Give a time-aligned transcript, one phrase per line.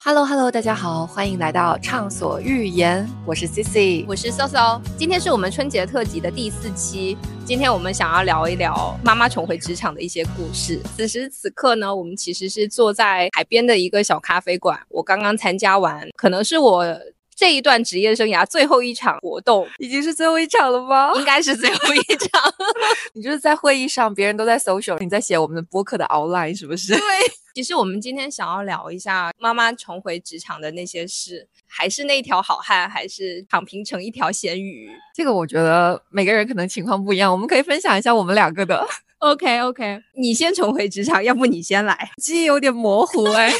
[0.00, 7.18] Hello Hello，大家好，欢迎来到畅所欲言，我是 CC，我是 Soso，今天是我们春节特辑的第四期。
[7.44, 10.80] 今天我们想要聊一聊妈妈重回职场的一些故事。
[10.96, 14.78] 此时此刻呢，我们其实是坐在海边的一个小咖啡馆。
[14.88, 16.96] 我刚刚参加完，可能是我
[17.38, 21.12] 这一段职业生涯最后一场活动，已经是最后一场了吗？
[21.14, 22.42] 应该是最后一场。
[23.14, 26.94] 你就是在会议上，别人都在 social，你在写我们的播客的 outline 是不是？
[26.94, 27.02] 对。
[27.54, 34.90] 其实我们今天想要聊一下妈妈重回职场的那些事，还是那条好汉，还是躺平成一条咸鱼？
[35.14, 38.84] 这个我觉得每个人可能情况不一样，我们可以分享一下我们两个的。
[39.18, 42.10] OK OK，你先重回职场，要不你先来？
[42.18, 43.52] 记忆有点模糊 哎。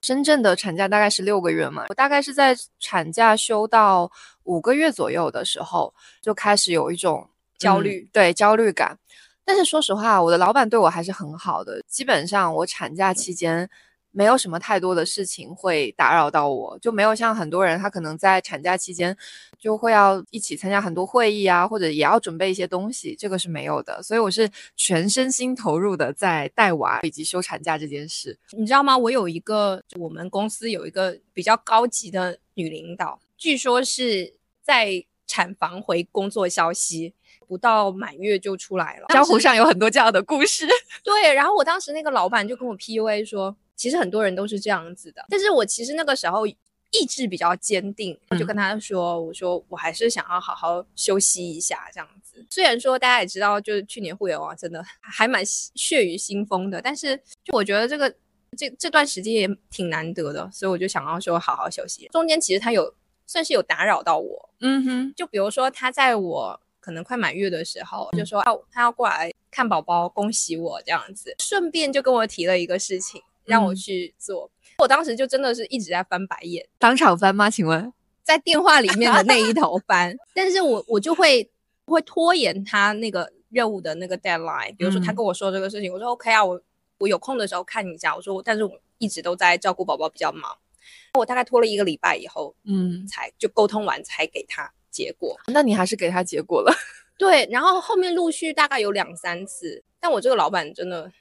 [0.00, 4.10] 真正的产假大概是六个月嘛，我大概是在产假休到
[4.44, 8.98] 五个月左右的时候，就开始有一种焦虑，对焦虑感。
[9.44, 11.82] 但是说实话，我的老板对我还是很好的。
[11.86, 13.68] 基本上我产假期间
[14.18, 19.16] 没有什么太多的事情会打扰到我，就没有像很多人他可能在产假期间
[19.60, 24.02] 就会要一起参加很多会议啊，或者也要准备一些东西，这个是没有的。
[24.02, 28.36] 所以我是全身心投入的在带娃以及休产假这件事。
[28.50, 28.98] 你知道吗？
[28.98, 37.14] 我有一个我们公司有一个比较高级的女领导，据说是在产房回工作消息。
[37.46, 40.66] 不到满月就出来了，江湖上有很多这样的故事。
[41.02, 45.24] 对，然后我当时那个老板就跟我 PUA 说，其实很多人都是这样子的。
[45.30, 52.44] 但是我其实那个时候意志比较坚定，我就跟他说，我说我还是想要好好休息一下这样子。
[52.50, 58.14] 虽然说大家也知道，就是去年互联网真的还蛮血雨腥风的，但是就我觉得这个
[58.56, 62.08] 这这段时间也挺难得的，所以我就想要说好好休息。
[62.12, 62.94] 中间其实他有
[63.26, 66.60] 算是有打扰到我，嗯哼，就比如说他在我。
[66.80, 74.50] 可能快满月的时候，就说要他要过来看宝宝，恭喜我这样子，顺便就跟我提了一个事情，让我去做。
[74.78, 77.50] 我当时就真的是一直在翻白眼，当场翻吗？
[77.50, 81.50] 请问，在电话里面的那一头 翻，但是我我就会
[81.86, 84.76] 会拖延他那个任务的那个 deadline。
[84.76, 86.60] 比如说他跟我说这个事情，我说 OK 啊，我
[86.98, 88.14] 我有空的时候看一下。
[88.14, 90.56] 我说，但是我一直都在照顾宝宝，比较忙。
[91.14, 94.72] 我大概拖了一个礼拜以后，嗯，才就沟通完才给他。
[94.90, 96.74] 结果，那你还是给他结果了，
[97.18, 97.46] 对。
[97.52, 101.12] 然后后面陆续大概有两三次，但我这个老板真的，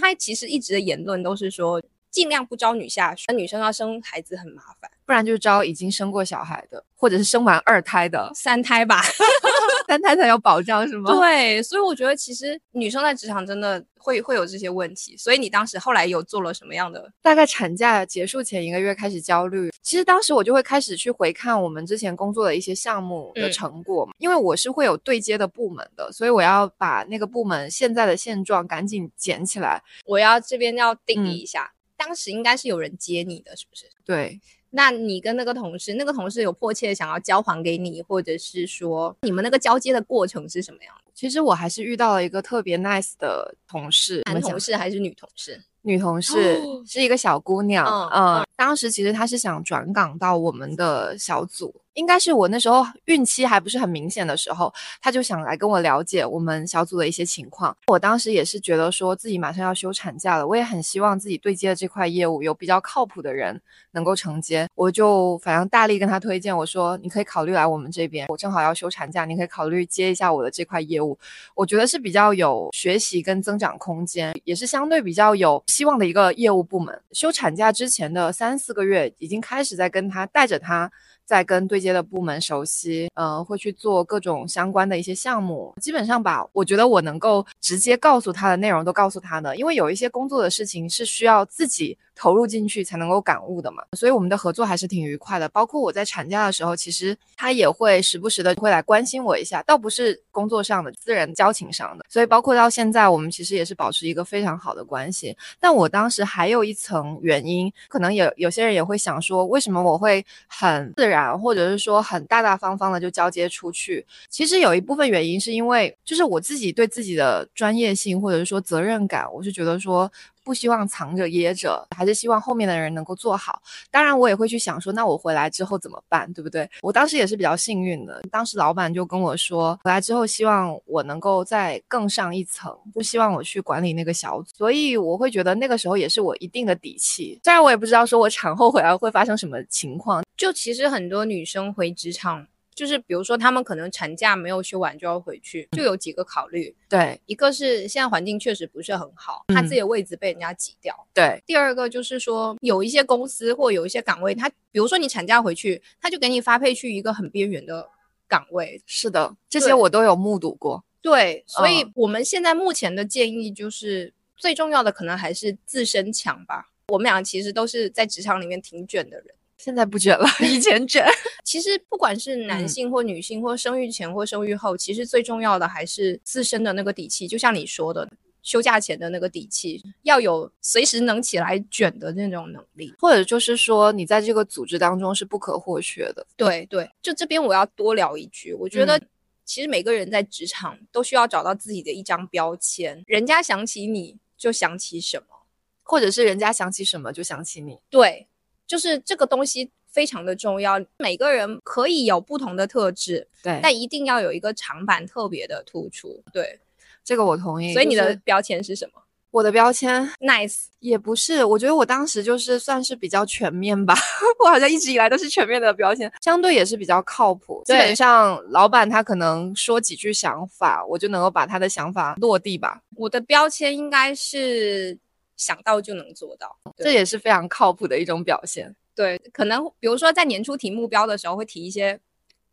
[0.00, 9.02] 他其实一直的言论都是说，尽量不招女下属，女生要生孩子很麻烦，不然就招已经生过小孩的，或者是生完二胎的，三胎吧，
[9.88, 11.12] 三胎才有保障是吗？
[11.12, 13.84] 对，所以我觉得其实女生在职场真的。
[14.04, 17.08] 会会有这些问题，所以你当时后来有做了什么样的？
[17.22, 19.70] 大概产假结束前一个月开始焦虑。
[19.80, 29.80] 其实当时我就会开始去回看我们之前工作的一些项目的成果嘛，因为我是会有对接的部门的，所以我要把那个部门现在的现状赶紧捡起来。
[30.04, 33.86] 我要这边要定义一下，当时应该是有人接你的，是不是？
[34.04, 34.40] 对。
[34.74, 41.11] 那你跟那个同事，那个同事有迫切想要交还给你，或者是说你们那个交接的过程是什么样的？
[41.22, 45.62] 其实我还是遇到了一个特别 nice 的同事，男同事还是女同事？
[45.82, 51.72] 女同事是一个小姑娘，嗯，当时其实她是想转岗到我们的小组。
[51.94, 54.72] 应该是我那时候孕期还不是很明显的时候，
[55.02, 57.76] 她就想来跟我了解我们小组的一些情况。
[57.88, 64.66] 我当时也是觉得说自己马上要休产假了，我也很希望自己对接的这块业务有比较靠谱的人能够承接。
[64.74, 71.11] 我就反正大力跟她推荐，我说你可以考虑来我们这边，我正好要休产假，你可以考虑接一下我的这块业务。
[71.54, 77.00] 我觉得是比较有学习跟增长空间，也是相对比较有希望的一个业务部门。
[77.12, 80.90] 休产假之前的三四个月，已经开始在跟他带着他。
[81.24, 91.96] 在跟对接的部门熟悉，呃，会去做各种相关的一些项目，基本上把我觉得我能够直接告诉他的内容都告诉他的，因为有一些工作的事情是需要自己。
[92.14, 95.48] 投入进去才能够感悟的嘛，所以我们的合作还是挺愉快的。
[95.48, 102.04] 包括我在产假的时候，其实他也会时不时的会来关心我一下，倒不是工作上的私人交情上的。
[102.08, 105.36] 所以包括到现在，我们其实也是保持一个非常好的关系。
[105.58, 114.04] 但我当时还有一层原因，可能有有些人也会想说，为什么我会很自然，或者是说很大大方方的就交接出去？
[114.28, 120.10] 其实有一部分原因是因为，就是我自己对自己的专业性或者是说责任感，我是觉得说。
[120.44, 123.62] 不希望藏着掖着，还是希望后面的人能够做好。
[123.90, 126.68] 当然，我也会去想说，那我回来之后怎么办，对不对？
[126.80, 134.52] 我当时也是比较幸运的，当时老板就跟我说，回来之后希望我能够再更上一层，就希望我去管理那个小组。
[134.56, 137.38] 所以我会觉得那个时候也是我一定的底气。
[137.44, 140.22] 虽然我也不知道说我产后回来会发生什么情况。
[140.36, 146.74] 就其实很多女生回职场就是比如说他们可能产假没有休完就要回去，就有几个考虑。
[146.88, 150.94] 对，一个是现在环境确实不是很好，他自己的位置被人家挤掉。
[151.12, 157.88] 对，第二个就是说有一些公司或有一些岗位，他比如说你产假回去，他就给你发配去一个很边缘的
[158.26, 158.82] 岗位。
[158.86, 160.84] 是的，这些我都有目睹过。
[161.00, 166.70] 对，所以我们现在目前的建议就是最重要的可能还是自身强吧。
[166.88, 169.26] 我们俩其实都是在职场里面挺卷的人。
[169.62, 171.06] 现在不卷了，以前卷。
[171.44, 177.28] 其实不管是男性或女性，或生育前或生育后，其实最重要的还是自身的那个底气。
[177.28, 178.08] 就像你说的，
[178.42, 186.26] 休假前的那个底气，要有随时能起来卷的那种能力，或者就是说，你在这个组织当中是不可或缺的。
[186.36, 189.00] 对对，就这边我要多聊一句，我觉得
[189.44, 195.46] 其实每个人在职场都需要找到自己的一张标签，人家想起你就想起什么，
[195.82, 197.78] 或者是人家想起什么就想起你。
[197.88, 198.28] 对。
[198.72, 206.24] 就是这个东西非常的重要，每个人可以有不同的特质，对，但一定要有一个长板特别的突出。
[206.32, 206.58] 对，
[207.04, 207.74] 这个我同意。
[207.74, 209.02] 所以你的标签是什么？
[209.30, 213.94] 我的标签 nice 也不是，我觉得我当时就是算是比较全面吧。
[214.42, 217.62] 我好像一直以来都是全面的标签，相对也是比较靠谱。
[217.66, 222.80] 基本上老板他可能说几句想法，我就能够把他的想法落地吧。
[222.96, 224.98] 我的标签应该是。
[225.36, 228.74] 想到就能做到，这也是非常靠谱的一种表现。
[228.94, 231.98] 对，可能比如说在年初提目标的时候，会提一些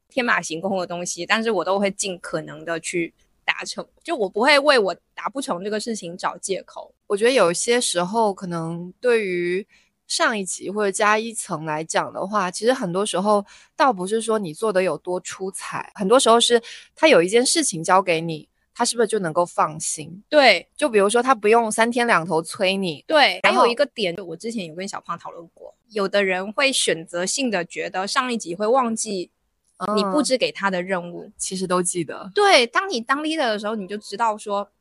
[0.07, 3.13] 天马行空的东西，但是我都会尽可能的去
[3.45, 3.85] 达成。
[4.03, 6.93] 就我不会为我达不成这个事情找借口。
[7.07, 9.67] 我觉得有些时候，可能对于
[10.07, 16.59] 上一级或者加一层来讲的话，其实很多时候倒不是说你做的有多出彩，很多时候是
[16.95, 18.48] 他有一件事情交给你。
[18.79, 20.23] 他是不是就能够放心？
[20.29, 23.03] 对，就比如说他不用三天两头催你。
[23.05, 29.31] 对，还有一个点，我之前有跟小胖讨论过，有的人会选择性的觉得上一集会忘记
[29.93, 32.31] 你布置给他的任务，其实都记得。
[32.33, 34.71] 对，当你当 leader 的时候，你就知道说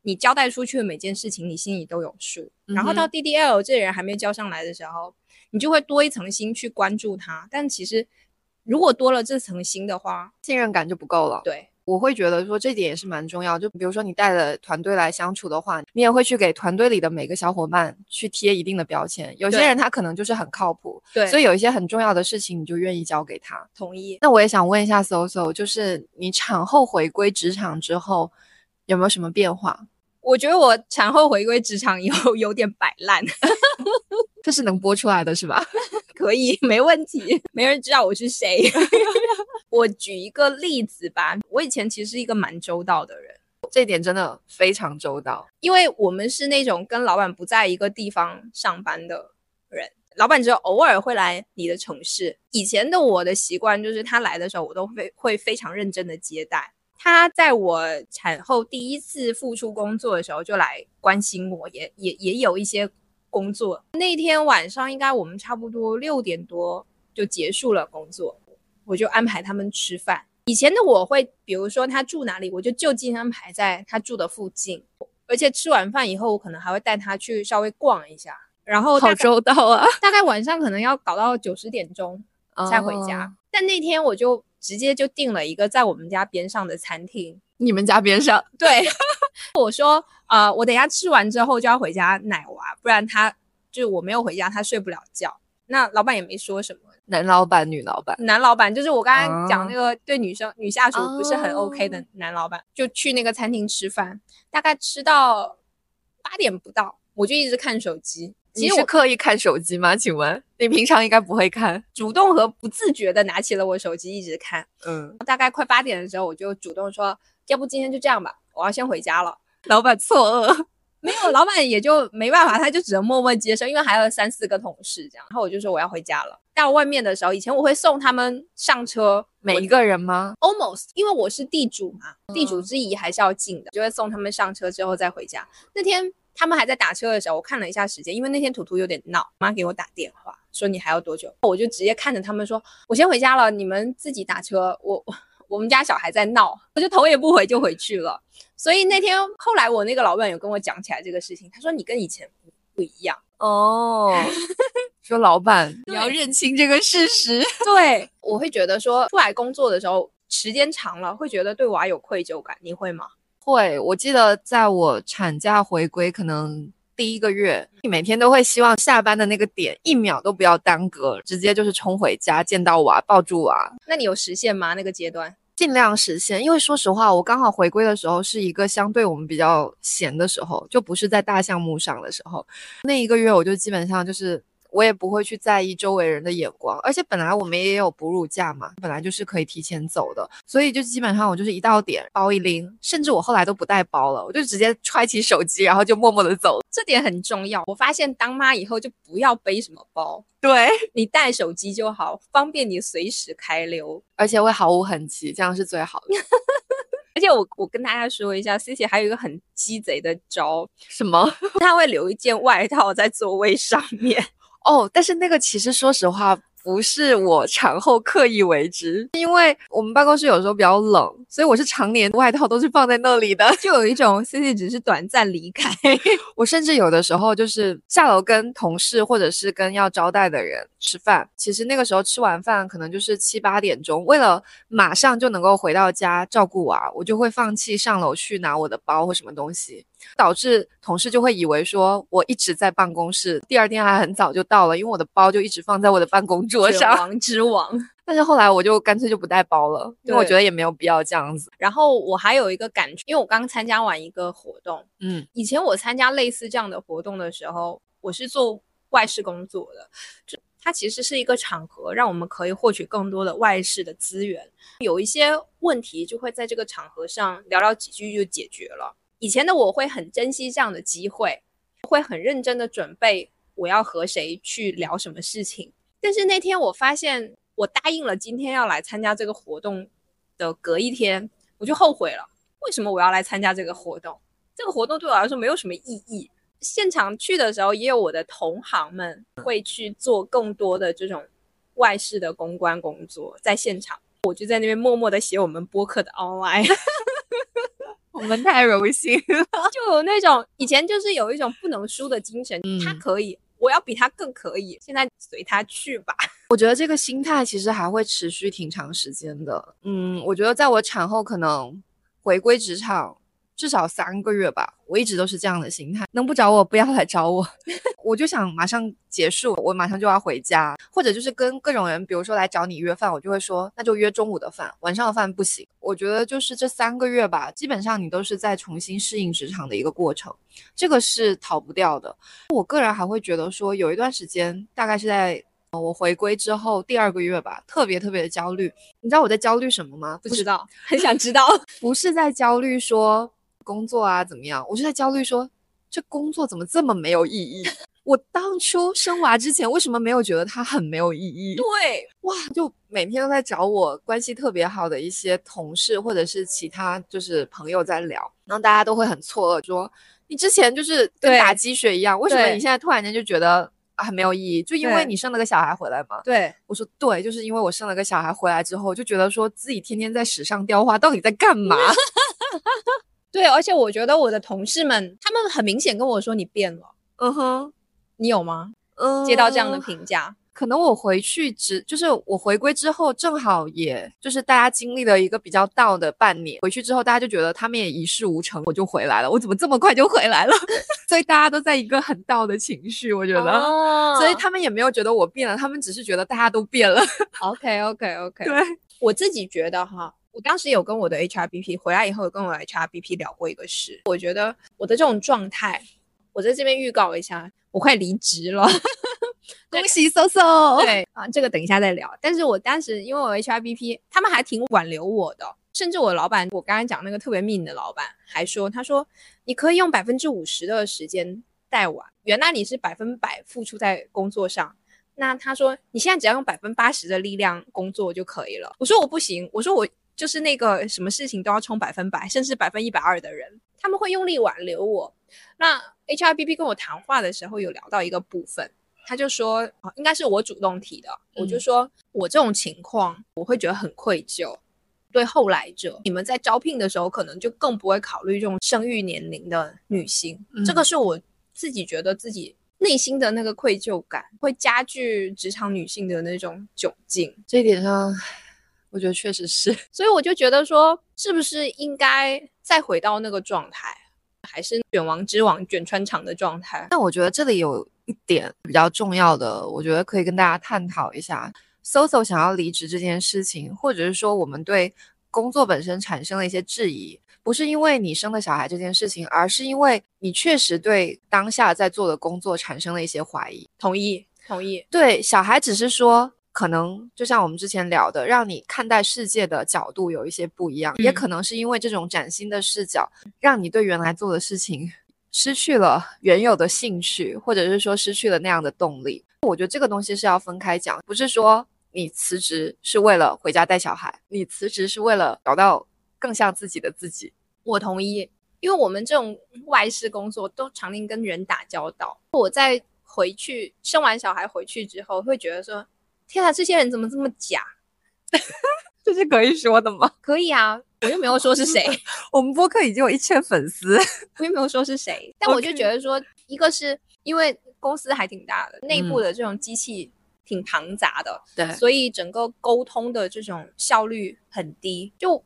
[0.00, 2.50] 你交代出去的每件事情，你心里都有数。
[2.64, 5.14] 然后到 DDL 这人还没交上来的时候，
[5.50, 7.46] 你就会多一层心去关注他。
[7.50, 8.06] 但其实
[8.64, 11.42] 如果多了这层心的话，信任感就不够了。
[11.44, 11.68] 对。
[11.92, 19.34] 我会觉得说这点也是蛮重要，就比如说你带了团队来相处的话，你也会去给团队里的每个小伙伴去贴一定的标签。
[19.36, 23.68] 有些人他可能就是很靠谱，对，所以有一些很重要的事情你就愿意交给他。
[23.76, 24.16] 同意。
[24.22, 28.32] 那我也想问一下 Soso，就是你产后回归职场之后
[28.86, 29.86] 有没有什么变化？
[30.22, 33.22] 我觉得我产后回归职场以后有点摆烂，
[34.42, 35.62] 这是能播出来的是吧？
[36.22, 37.42] 可以， 没问题。
[37.52, 38.70] 没人知道我是谁。
[39.70, 43.34] 我举一个例子吧，我以前其实是一个蛮周到的人，
[43.72, 45.48] 这点真的非常周到。
[45.60, 49.32] 因为我们是那种跟老板不在一个地方上班的
[49.68, 52.38] 人，老板只有偶尔会来你的城市。
[52.52, 56.72] 以前的我的习惯就是他来的时候，我都会会非常认真的接待。
[56.98, 62.88] 他在我产后第一次复出工作的时候，就来关心我，也也也有一些
[63.32, 63.82] 工作。
[63.94, 68.38] 那天晚上应该我们差不多六点多就结束了工作，
[68.84, 70.26] 我就安排他们吃饭。
[70.44, 74.84] 以前的我会，比如说他住哪里，我就就近安排在他住的附近。
[75.26, 78.36] 而且吃完饭以后，我可能还会带他去稍微逛一下。
[78.64, 79.84] 然后好周到啊！
[80.00, 82.22] 大概晚上可能要搞到九十点钟
[82.70, 83.34] 才回家。
[83.50, 84.44] 但那天我就。
[84.62, 88.44] 直接就订了一个在我们家边上的餐厅，你们家边上？
[88.56, 88.68] 对，
[89.54, 93.34] 我说啊，我等下吃完之后就要回家奶娃，不然他
[93.70, 95.38] 就我没有回家，他睡不了觉。
[95.66, 105.56] 那老板也没说什么，男老板、女老板，男老板就是我刚刚讲那个对女生、女下属不是很 OK 的男老板，就去那个餐厅吃饭，大概吃到
[106.22, 108.34] 八点不到，我就一直看手机。
[108.54, 109.96] 你是刻意看手机吗？
[109.96, 114.66] 请问你平常应该不会看，主动和不自觉的拿起了我手机一直看。
[114.86, 119.38] 嗯，大概快八点的时候，我就主动说，要不今天就这样吧，我要先回家了。
[119.66, 120.64] 老板错愕，
[121.00, 125.26] 没有，老板也就没办法，他就只能默默接受，因为还有三四个同事这样。
[125.30, 126.40] 然后我就说我要回家了。
[126.54, 135.48] 到外面的时候，以前我会送他们上车，每一个人吗？Almost，因为我是地主嘛，地主之谊还是要尽的，就会送他们上车之后再回家。
[135.74, 136.12] 那天。
[136.34, 145.14] 他们还在打车的时候，我看了一下时间，因为那天图图有点闹，妈给我打电话说你还要多久，我就直接看着他们说，我先回家了，你们自己打车，我我
[145.58, 148.20] 们家小孩在闹， 我就头也不回就回去了。
[148.56, 152.28] 所以那天后来我那个老板有跟我讲起来这个事情，他说你跟以前
[152.74, 154.14] 不一样哦，
[155.02, 157.42] 说老板你要认清这个事实。
[157.64, 163.06] 对，我会觉得说出来工作的时候时间长了，会觉得对娃有愧疚感，你会吗？
[163.40, 173.72] 会，我记得在我产假回归可能第第一个月，你每天都会希望下班的那个点一秒都不要耽搁，直接就是冲回家见到娃，抱住娃。
[173.88, 174.74] 那你有实现吗？
[174.74, 175.34] 那个阶段？
[175.62, 182.44] 尽量实现，因为说实话，我刚好回归的时候是一个相对我们比较闲的时候，就不是在大项目上的时候。
[182.82, 184.42] 那一个月我就基本上就是
[184.72, 196.60] 我也不会去在意周围人的眼光，而且本来我们也有哺乳假嘛，本来就是可以提前走的，所以就基本上我就是一到点包一拎，甚至我后来都不带包了，我就直接揣起手机，然后就默默的走。
[196.70, 197.62] 这点很重要。
[197.66, 200.24] 我发现当妈以后就不要背什么包。
[200.40, 206.16] 对你带手机就好，方便你随时开溜，而且会毫无痕迹，这样是最好的。
[207.14, 211.30] 而且我我跟大家说一下，C C 还有一个很鸡贼的招，什么？
[211.60, 214.24] 他会留一件外套在座位上面。
[214.64, 216.38] 哦，但是那个其实说实话。
[216.64, 225.68] 不是我产后刻意为之，因为我们办公室有时候比较冷，所以我是常年外套都是放在那里的，就有一种 C C 只是短暂离开。
[226.36, 239.84] 我甚至有的时候就是下楼跟同事或者是跟要招待的人吃饭，其实那个时候吃完饭可能就是七八点钟，为了马上就能够回到家照顾娃，我就会放弃上楼去拿我的包或什么东西。
[240.16, 246.96] 导致同事就会以为说我一直在办公室，第二天还很早就到了，因为我的包就一直放在我的办公桌上。
[246.98, 247.70] 王之王，
[248.04, 251.50] 但是后来我就干脆就不带包了，因为我觉得也没有必要这样子。
[251.58, 259.88] 然后我还有一个感觉，因为我刚参加完一个活动，嗯，以前我参加类似这样的活动的时候，我是做外事工作的，
[260.26, 265.30] 就它其实是一个场合，让我们可以获取更多的外事的资源，有一些
[265.60, 268.96] 问题就会在这个场合上聊聊几句就解决了。
[269.22, 271.44] 以前的我会很珍惜这样的机会，
[271.82, 275.72] 会很认真的准备我要和谁去聊什么事情。
[276.00, 279.88] 但是那天我发现，我答应了今天要来参加这个活动
[280.36, 282.28] 的隔一天，我就后悔了。
[282.62, 284.18] 为什么我要来参加这个活动？
[284.56, 286.28] 这个活动对我来说没有什么意义。
[286.60, 291.24] 现场去的时候，也有我的同行们会去做更多的这种
[291.74, 296.66] 外事的公关工作，在现场，我就在那边默默的写我们播客的 online。
[298.22, 306.14] 我们太荣幸了， 就有那种以前就是有一种不能输的精神，他可以，我要比他更可以，现在随他去吧。
[306.50, 309.74] 我觉得这个心态其实还会持续挺长时间的。
[309.82, 311.82] 嗯，我觉得在我产后可能
[312.22, 313.16] 回归职场。
[313.54, 316.04] 至少三个月吧，我一直都是这样的心态。
[316.12, 317.46] 能不找我，不要来找我，
[318.04, 325.66] 我就想马上结束，我马上就要回家，或者就是跟各种人，比如说来找你约饭，我就会说那就约中午的饭，晚上的饭不行。
[325.80, 330.34] 我觉得就是这三个月吧，基本上你都是在重新适应职场的一个过程，
[330.74, 332.14] 这个是逃不掉的。
[332.50, 335.42] 我个人还会觉得说，有一段时间，大概是在
[335.72, 338.72] 我回归之后第二个月吧，特别特别的焦虑。
[339.00, 340.18] 你知道我在焦虑什么吗？
[340.22, 341.46] 不知道，很想知道。
[341.80, 343.32] 不是在焦虑说。
[343.64, 344.66] 工作啊，怎么样？
[344.68, 345.48] 我是在焦虑，说
[345.88, 347.62] 这工作怎么这么没有意义？
[348.04, 351.54] 我当初生娃之前，为什么没有觉得它很没有意义？
[351.54, 359.90] 对，哇，就每天都在找我关系特别好的一些同事或者是其他就是朋友在聊，然后大家都会很错愕，说
[360.26, 364.62] 你之前就是跟打鸡血一样，为什么你现在突然间就觉得很没有意义？
[364.64, 366.20] 就因为你生了个小孩回来嘛？
[366.24, 371.76] 对，我说对，就是因为我生了个小孩回来之后，就觉得说自己天天在史上雕花，到底在干嘛？
[373.30, 376.94] 对，而且我觉得我的同事们，他们很明显跟我说你变了。
[377.16, 377.72] 嗯哼，
[378.22, 378.72] 你有吗？
[378.94, 389.28] 嗯，接到这样的评价，可能我回去只就是我回归之后，正好也就是大家经历了一个比较倒的半年，回去之后大家就觉得他们也一事无成，我就回来了。
[389.28, 390.54] 我怎么这么快就回来了？
[391.08, 393.60] 所以大家都在一个很倒的情绪，我觉得，
[394.20, 397.02] 所以他们也没有觉得我变了，他们只是觉得大家都变了。
[397.42, 398.54] OK OK OK，对
[399.00, 400.14] 我自己觉得哈。
[400.30, 404.00] 我当时有跟我的 HRBP 回来以后，有跟我 HRBP 聊过一个事。
[404.06, 405.82] 我觉得我的这种状态，
[406.32, 408.66] 我在这边预告一下，我快离职了，
[409.70, 410.82] 恭喜 SoSo。
[410.82, 412.10] 对啊，这个等一下再聊。
[412.20, 419.06] 但是我当时因为我 HRBP，他们还挺挽留我的，甚至我老板，我刚才讲那个特别命的老板，还说他说
[419.44, 424.76] 你可以用百分之五十的时间带娃，原来你是百分百付出在工作上。
[425.16, 428.74] 那他说你现在只要用百分八十的力量工作就可以了。
[428.78, 429.86] 我说我不行，我说我。
[430.14, 435.12] 就是那个什么事情都要冲百分百，甚至百分一百二的人，他们会用力挽留我。
[435.56, 438.70] 那 HRBP 跟我谈话的时候有聊到一个部分，
[439.06, 441.08] 他就说，应该是我主动提的。
[441.34, 444.56] 我就说我这种情况，我会觉得很愧疚。
[445.10, 450.44] 对后来者，你们在招聘的时候，可能就更不会考虑这种生育年龄的女性。
[450.64, 451.20] 这个是我
[451.52, 457.34] 自己觉得自己内心的那个愧疚感，会加剧职场女性的那种窘境。
[457.46, 458.14] 这一点上。
[458.88, 463.88] 我觉得确实是， 所以我就觉得说，是不是应该再回到那个状态？
[464.48, 466.86] 还是卷王之王卷穿肠的状态。
[466.90, 471.52] 那我觉得这里有一点比较重要的，我觉得可以跟大家探讨一下。
[471.84, 474.94] Soso 想要离职这件事情，或者是说我们对
[475.30, 483.68] 工作本身产生了一些质疑，不是因为你生了小孩这件事情，而是因为你确实对当下在做的工作产生了一些怀疑。
[483.78, 484.86] 同意，同意。
[484.90, 486.32] 对，小孩只是说。
[486.52, 494.92] 可能就像我们之前聊的，让你看待世界的角度有一些不一样，也可能是因为这种崭新的视角，让你对原来做的事情
[495.30, 499.24] 失去了原有的兴趣，或者是说失去了那样的动力。
[499.40, 505.86] 我觉得这个东西是要分开讲，不是说你辞职是为了回家带小孩，你辞职是为了找到
[506.18, 507.32] 更像自己的自己。
[507.64, 508.30] 我同意，
[508.60, 512.20] 因为我们这种外事工作都常年跟人打交道。
[512.32, 515.86] 我在回去生完小孩回去之后，会觉得说。
[516.32, 517.60] 天啊，这些人怎么这么假？
[519.04, 520.10] 这是可以说的吗？
[520.22, 521.84] 可以啊，我又没有说是谁。
[522.32, 523.98] 我们播客已经有一千粉丝，
[524.38, 525.34] 我又没有说是谁。
[525.38, 530.10] 但我就觉得说，一个是因为公司还挺大的，内部的这种机器
[530.46, 535.12] 挺庞杂的，对，所以整个沟通的这种效率很低。
[535.18, 535.44] 就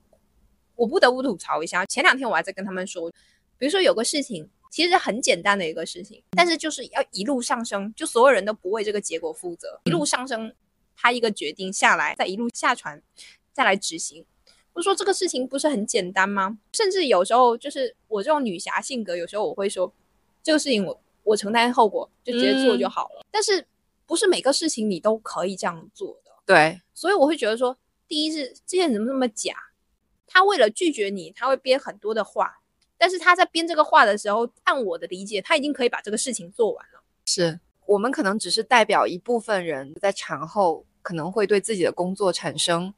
[0.77, 3.11] 我不得不吐槽一下，前两天我还在跟他们说，
[3.59, 4.49] 比如说有个事情。
[4.69, 10.53] 其实很简单的一个事情，但是就是要一路上升，就所有人都不为这个结果负责，一路上升，
[10.97, 13.03] 他一个决定下来，再一路下船，
[13.53, 14.25] 再来执行。
[14.73, 16.59] 我说这个事情不是很简单吗？
[16.73, 19.93] 甚至有时候就是我这种女侠性格，有时候我会说，
[20.43, 23.25] 这个事情我我承担后果，就直接做就好了。
[23.31, 23.67] 但是
[24.07, 26.31] 不是每个事情你都可以这样做的？
[26.45, 27.77] 对，所以我会觉得说，
[28.07, 29.55] 第一是这些人怎么那么假？
[30.27, 32.61] 他为了拒绝你，他会编很多的话。
[32.99, 37.03] 但是他在编这个话的时候，按我的理解，他已经可以把这个事情做完了。
[37.27, 42.93] 是我们可能只是代表一部分人在产后可能会对自己的工作产生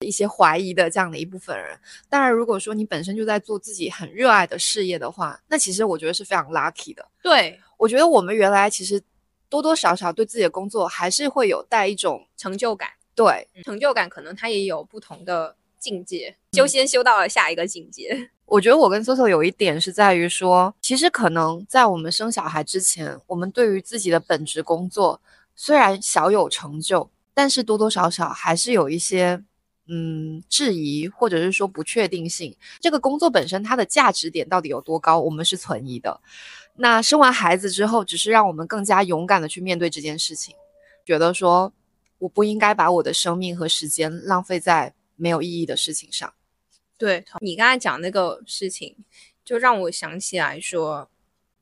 [0.00, 1.78] 一些怀疑的这样的一部分人。
[2.08, 7.06] 当然，如果说你本身就在做自己很热爱的事业的话，那其实我觉得是非常 lucky 的。
[7.22, 9.02] 对我觉得我们原来其实
[9.48, 12.88] 多多少少对自己的工作还是会有带一种成就感。
[13.14, 18.30] 对，成就感可能它也有不同的境界，修仙修到了下一个境界。
[18.46, 25.20] 我觉得我跟 Soso 有一点是在于说，其实可能在我们生小孩之前，我们对于自己的本职工作
[25.54, 29.42] 虽然小有成就，但是多多少少还是有一些
[29.86, 32.56] 嗯质疑，或者是说不确定性。
[32.80, 36.18] 这个工作本身它的价值点到底有多高，我们是存疑的。
[36.76, 40.54] 那生完孩子之后，只是让我们更加勇敢的去面对这件事情，
[41.04, 41.70] 觉得说
[42.18, 46.32] 我不应该把我的生命和时间浪费在没有意义的事情上。
[46.96, 48.96] 对你刚才讲那个事情，
[49.44, 51.08] 就让我想起来说，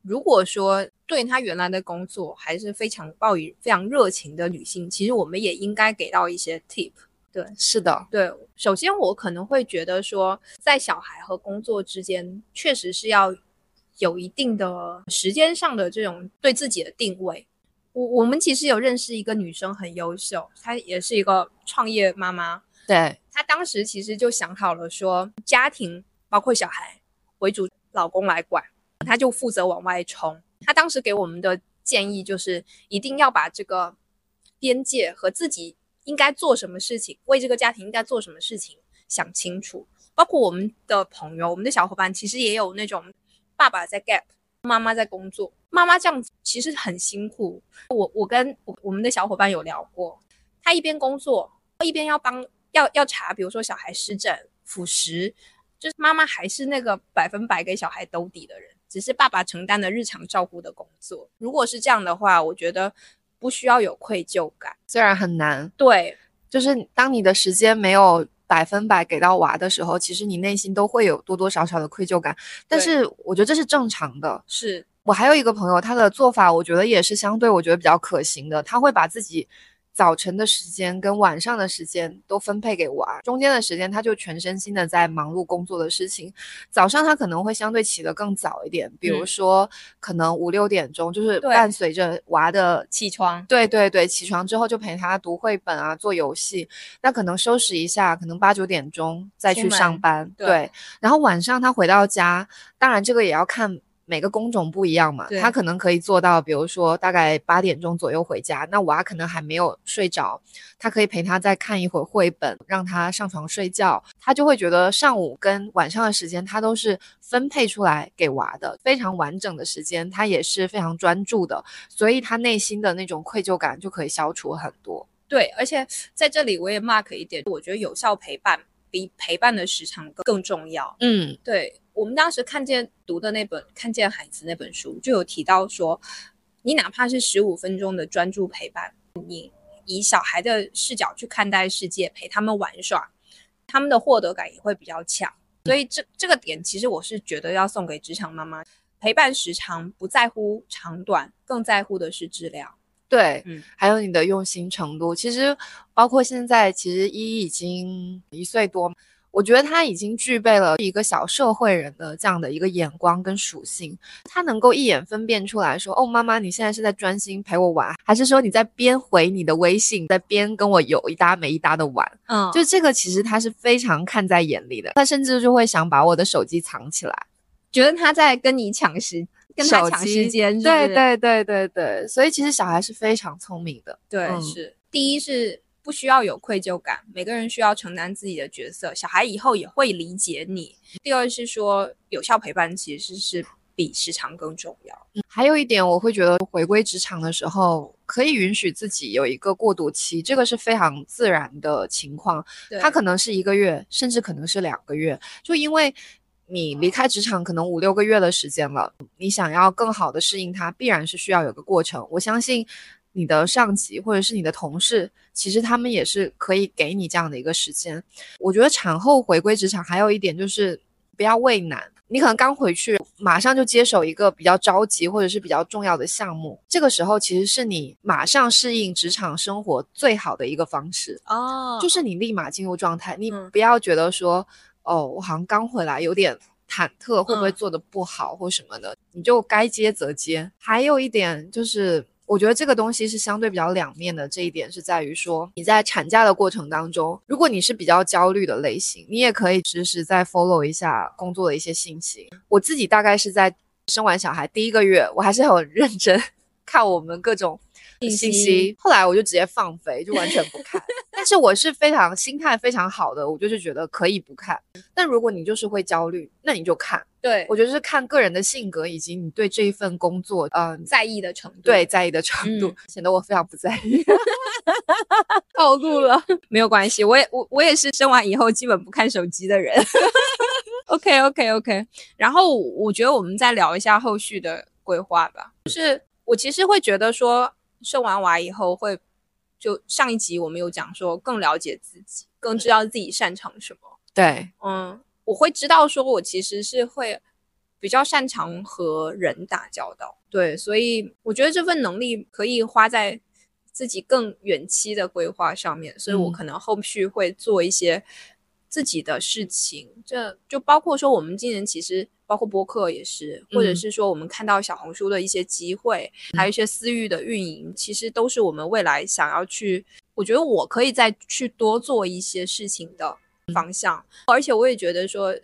[0.02, 6.92] 如果说对他原来的工作还是非常抱以非常热情的女性，其实我们也应该给到一些 tip。
[7.30, 8.32] 对，是的，对。
[8.56, 13.36] 首先，我可能会觉得说，在小孩和工作之间，确实是要
[13.98, 17.46] 有一定的时间上的这种对自己的定位。
[17.92, 22.62] 我我们其实有认识一个女生很优秀，她也是一个创业妈妈。
[22.86, 23.18] 对。
[23.36, 27.02] 她当时其实就想好了，说家庭包括小孩
[27.40, 28.64] 为主，老公来管，
[29.00, 30.40] 她就负责往外冲。
[30.62, 33.94] 她当时给我们的建议就是，一定要把这个
[34.58, 39.86] 边界和自己应该做什么事情，为这个家庭应该做什么事情想清楚。
[40.14, 43.04] 包括我们的朋友、我们的小伙伴，其实也有那种
[43.54, 44.22] 爸爸在 gap，
[44.62, 47.62] 妈妈在工作，妈妈这样子其实很辛苦。
[47.90, 50.18] 我我跟我我们的小伙伴有聊过，
[50.62, 51.52] 他一边工作，
[51.84, 52.42] 一边要帮。
[52.76, 54.32] 要要查，比如说小孩湿疹、
[54.64, 55.34] 辅食，
[55.78, 61.28] 就是妈妈还是那个百分百给小孩兜底的人，只是爸爸承担了日常照顾的工作。
[61.38, 62.92] 如果是这样的话，我觉得
[63.38, 65.70] 不需要有愧疚感，虽然很难。
[65.76, 66.16] 对，
[66.50, 72.36] 就是当你的时间没有百分百给到娃的时候，其实你内心都会有多多少少的愧疚感。
[72.68, 74.44] 但是我觉得这是正常的。
[74.46, 79.48] 是我还有一个朋友，他的做法我觉得也是相对我觉得比较可行的，他会把自己。
[79.96, 86.30] 早晨的时间跟晚上的时间都分配给娃，中间的时间他就全身心的在忙碌工作的事情。
[86.68, 93.42] 早上他可能会相对起得更早一点，比如说可能五六点钟，就是伴随着娃的起床。
[93.46, 96.68] 对对对，起床之后就陪他读绘本啊，做游戏。
[97.00, 100.30] 那可能收拾一下，可能八九点钟再去上班。
[100.36, 103.80] 对，然后晚上他回到家，当然这个也要看。
[104.06, 110.40] 每个工种不一样嘛，他可能可以做到，比如说大概八点钟左右回家，那娃可能还没有睡着，
[110.78, 125.06] 他可以陪他再看一会儿绘本，让他上床睡觉，他就会觉得上午跟晚上的时间他都是分配出来给娃的，非常完整的时间，他也是非常专注的，所以他内心的那种愧疚感就可以消除很多。
[125.28, 128.60] 对，而且在这里我也 mark 一点，我觉得有效陪伴
[128.96, 130.96] 比陪伴的时长更重要。
[131.00, 131.80] 嗯，对。
[131.92, 135.98] 我们当时看见读的那本《看见孩子》那本书，就有提到说，
[136.62, 138.94] 你哪怕是十五分钟的专注陪伴，
[139.26, 139.50] 你
[139.86, 143.10] 以小孩的视角去看待世界，陪他们玩耍，
[143.66, 145.32] 他们的获得感也会比较强。
[145.64, 148.62] 所以这这个点，其实我是觉得要送给职场妈妈，
[149.00, 152.74] 陪伴时长不在乎长短，更在乎的是质量。
[153.08, 155.14] 对，嗯，还有你的用心程度。
[155.14, 155.56] 其实
[155.94, 158.92] 包括现在，其实依依已经一岁多。
[159.32, 172.10] 我觉得他已经具备了一个小社会人的这样的一个眼光跟属性，他能够一眼分辨出来说，哦，妈妈，你现在是在专心陪我玩，还是说你在边回你的微信，在边跟我有一搭没一搭的玩？
[172.28, 177.26] 嗯，就这个其实他是非常看在眼里的，他甚至就会想把我的手机藏起来，
[177.70, 180.60] 觉得他在跟你抢时，跟他抢时间。
[180.62, 183.98] 对对对对对，所以其实小孩是非常聪明的。
[184.08, 185.62] 对，是第一是。
[185.86, 188.92] 不需要有愧疚感，每个人需要承担自己的角色。
[188.92, 190.74] 小孩以后也会理解你。
[191.00, 195.06] 第二是说，有效陪伴其实是比时长更重要。
[195.28, 202.44] 还有一点，我会觉得回归职场的时候，可以允许自己有一个过渡期，这个是非常自然的情况。
[202.80, 205.16] 它可能是一个月，甚至可能是两个月。
[205.44, 205.94] 就因为
[206.46, 212.06] 你离开职场可能五六个月的时间了，你想要更好的适应它，必然是需要有个过程。
[212.10, 212.66] 我相信。
[213.18, 218.04] 你的上级或者是你的同事，其实他们也是可以给你这样的一个时间。
[218.38, 220.78] 我觉得产后回归职场还有一点就是
[221.16, 221.82] 不要畏难。
[222.08, 233.16] 你可能刚回去，马上就接手一个比较着急或者是比较重要的项目，这个时候其实是你马上适应职场生活最好的一个方式哦，就是你立马进入状态。
[233.18, 234.46] 你不要觉得说，
[234.86, 236.38] 哦，我好像刚回来，有点
[236.70, 240.50] 忐忑，会不会做的不好或什么的，你就该接则接。
[240.56, 242.06] 还有一点就是。
[242.28, 252.28] 我觉得这个东西是相对比较两面的，这一点是在于说，你在产假的过程当中，如果你是比较焦虑的类型，你也可以实时再 follow 一下工作的一些信息。
[252.48, 253.54] 我自己大概是在
[253.86, 256.20] 生完小孩第一个月，我还是很认真
[256.66, 257.60] 看我们各种。
[258.00, 260.82] 信息，后来我就直接放飞，就完全不看。
[261.10, 264.60] 但是我是非常心态非常好的，我就是觉得可以不看。
[264.94, 267.04] 但如果你就是会焦虑，那你就看。
[267.22, 271.60] 对我觉得是看个人的性格以及你对这一份工作，嗯，在意的程度。
[271.62, 274.04] 对，在意的程度，显得我非常不在意。
[275.54, 277.02] 暴露了，没有关系。
[277.02, 279.74] 我也我我也是生完以后基本不看手机的人。
[280.86, 281.86] OK OK OK。
[282.16, 285.52] 然后我觉得我们再聊一下后续的规划吧。
[285.64, 287.52] 就是我其实会觉得说。
[287.82, 288.98] 生完娃以后会，
[289.58, 293.98] 就上一集我们有讲说更了解自己，更知道自己擅长什么。
[294.14, 297.20] 对，嗯，我会知道说我其实是会
[297.78, 300.18] 比较擅长和人打交道。
[300.30, 303.20] 对，所以我觉得这份能力可以花在
[303.72, 305.98] 自己更远期的规划上面。
[305.98, 308.04] 所以我可能后续会做一些
[308.68, 312.08] 自己的事情，这就包括说我们今年其实。
[312.26, 319.86] 包括播客也是，或者是说我们看到小红书的一些机会，还有一些私域的运营，其实都是我们未来想要去。
[320.14, 323.16] 我觉得我可以再去多做一些事情的
[323.54, 325.34] 方向，而且我也觉得说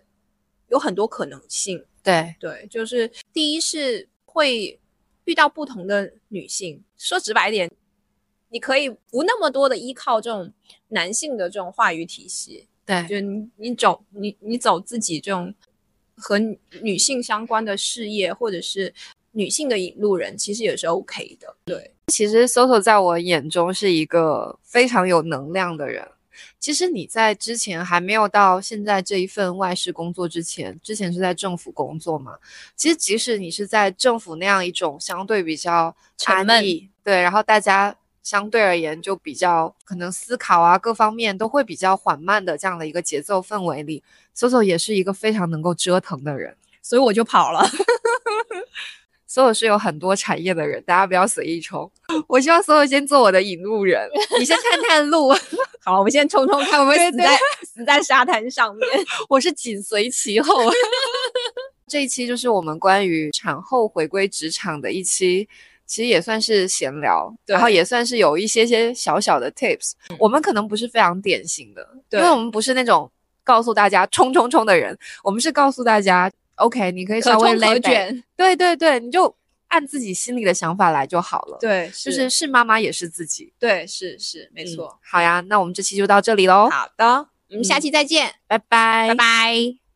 [0.68, 1.84] 有很多可能性。
[2.02, 4.80] 对对，就是第一是会
[5.24, 7.70] 遇到不同的女性，说直白点，
[8.48, 10.52] 你可以不那么多的依靠这种
[10.88, 12.66] 男性的这种话语体系。
[12.84, 15.54] 对，就你你走你你走自己这种。
[16.16, 16.38] 和
[16.82, 18.92] 女性相关的事业，或者是
[19.32, 21.56] 女性的引路人，其实也是 OK 的。
[21.64, 26.06] 对，其实 Soso 在我眼中是一个非常有能量的人。
[26.58, 32.38] 其实你在之前还没有到现在这一份外事工作之前，之前是在政府工作嘛？
[32.76, 36.64] 其实即使你是在政府那样一种相对比较沉闷，
[37.02, 44.02] 对，然后大家相对而言就比较可能思考啊各方面都会比较缓慢的这样的一个节奏氛围里。
[44.36, 47.68] Soso 也是一个非常能够折腾的人，所以我就跑了。
[49.28, 51.90] Soso 是有很多产业的人，大家不要随意冲。
[52.26, 54.08] 我希望 Soso 先做我的引路人，
[54.38, 55.32] 你先探探路。
[55.84, 58.88] 好，我们先冲冲看，会不会死在死在沙滩上面？
[59.28, 60.54] 我是紧随其后。
[61.88, 65.46] 这一期就是我们关于产后回归职场的一期，
[65.92, 69.92] 其实也算是闲聊，然后也算是有一些些小小的 tips。
[70.18, 73.10] 我们可能不是非常典型的，因为我们不是那种。
[73.44, 79.34] 告诉大家冲冲冲的人，我们是告诉大家，OK，你可以稍微勒卷，对对对，你就
[79.66, 81.58] 按自己心里的想法来就好了。
[81.60, 83.52] 对，就是是妈妈也是自己。
[83.58, 84.96] 对，是是没错。
[85.02, 86.70] 好呀，那我们这期就到这里喽。
[86.70, 89.81] 好的，我们下期再见，拜拜，拜拜。